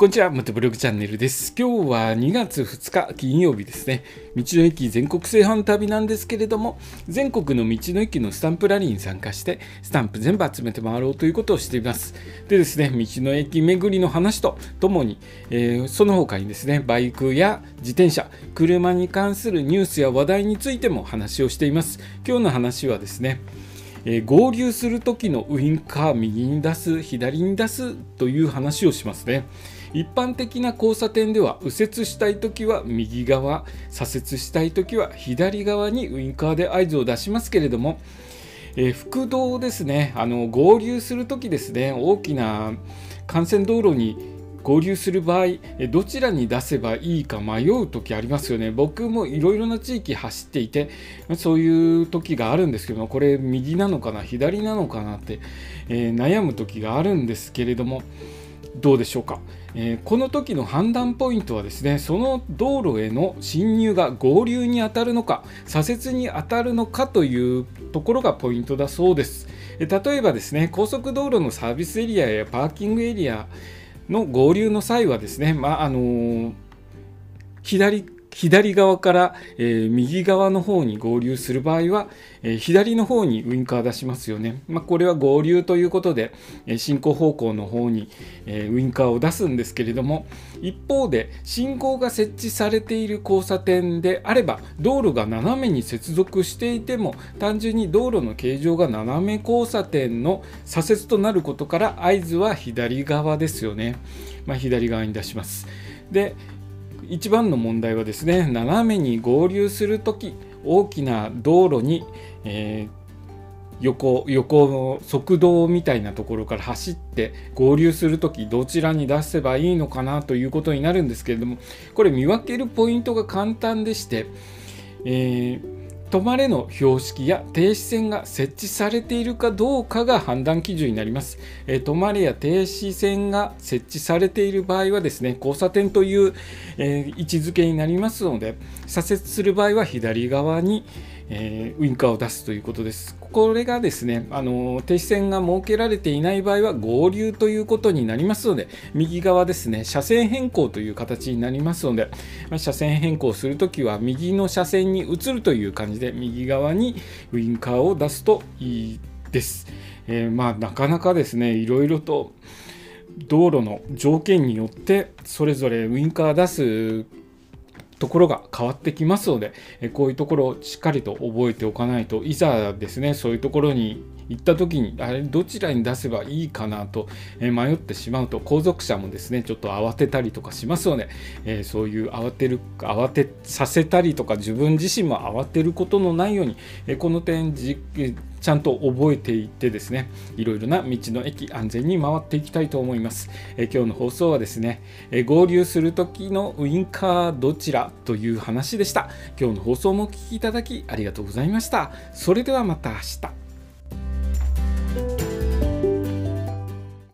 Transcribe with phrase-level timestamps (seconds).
[0.00, 1.52] こんにちは、元ブログチャンネルです。
[1.54, 4.02] 今日は2月2日金曜日ですね。
[4.34, 12.14] 道の駅全国製販旅なんですけれども、全国の道の駅のスタンプラリーに参加して、スタンプ全部集めて回ろうということをしています。
[12.48, 15.18] でですね、道の駅巡りの話とともに、
[15.50, 22.00] えー、その他にですね、バイクや自転車、車に関するニュースや話題についても話をしています。
[22.26, 23.38] 今日の話はですね、
[24.04, 29.46] えー、合流する時のウインカー右に出す左に出すという話をしますね。
[29.92, 37.98] 一般的な交差点では右折したい時は右側左折したい時は左側にウインカーで合図を出しますけれども
[38.76, 40.12] え、副道ですね。
[40.16, 42.72] あの合流する時ですね大きな
[43.32, 45.46] 幹線道路に合流する場合
[45.90, 48.70] どちらに出せばいいか迷う時ありますよね。
[48.70, 50.90] 僕もいろいろな地域走っていて
[51.36, 55.40] そういう時があるんですけどもこれ右なのかな左なのかなって、
[55.88, 58.02] えー、悩む時があるんですけれども
[58.76, 59.40] どうでしょうか、
[59.74, 69.48] えー、この時の判断ポイントはですねその道路への進入が合流に当たるのか左折に当たるのかというところがポイントだそうです。
[69.80, 73.46] 例えばですね高速道路のサービスエリアやパーキングエリア
[74.10, 76.52] の合流の際はですね、まああの
[77.62, 82.08] 左左側から、えー、右側の方に合流する場合は、
[82.42, 84.62] えー、左の方にウインカー出しますよね。
[84.68, 86.32] まあ、これは合流ということで、
[86.66, 88.08] えー、進行方向の方に、
[88.46, 90.26] えウインカーを出すんですけれども
[90.62, 103.96] 一方で信号が設置されている交差点であれば道路が斜めに接続していても単純に道路の形状が斜め交差点の左折となることから合図は左側ですよね。
[104.46, 105.66] まあ、左側に出します。
[106.10, 106.34] で
[107.08, 110.34] 一番の問題はですね斜めに合流する時
[110.64, 112.04] 大きな道路に、
[112.44, 113.00] えー
[113.80, 121.56] 横横の側道みたいなところから走って合流する時どちらに出せばいいのかなということになるんですけれども
[121.94, 124.26] これ見分けるポイントが簡単でして、
[125.06, 125.79] えー
[126.10, 131.38] 止まれの標識や停止線が設置されているかどうかが判断基準になります。
[131.68, 136.34] え止まれや停止線が設置されている場合はですね、交差点という、
[136.78, 138.56] えー、位置づけになりますので、
[138.88, 140.84] 左折する場合は左側に、
[141.32, 143.16] えー、ウインカーを出すということです。
[143.20, 152.10] これがですね、あの停止線が設けられていない場合は合流ということになりますので、右側ですね、車線変更という形になりますので、
[152.50, 156.96] ま車線変更するときは右の車線に移るという感じで、右側に
[157.32, 159.68] ウインカーを出すといいです。
[160.08, 162.32] えー、まあ、なかなかですね、いろいろと
[163.28, 167.19] 道路の条件によってそれぞれウインカー出す
[168.00, 169.52] ところが変わってきますので、
[169.92, 177.08] こういうところをしっかりと覚えておかないといざですねそういうところに行った時にあれどちらに出せばいいかなと
[177.40, 181.08] 迷ってしまうと後続車もですねちょっと慌てたりとかしますので、
[181.44, 199.08] えそういう慌てる慌てさせたりとか自分自身も慌てることのないように、えこの点ちゃんと覚えていってですねいろいろな道の駅安全に回っていきたいと思います、え今日の放送はですね、え合流する時のウインカーどちらという話でした。
[199.38, 201.92] 今日の放送もお聴きいただきありがとうございました。
[202.12, 203.39] それではまた明日。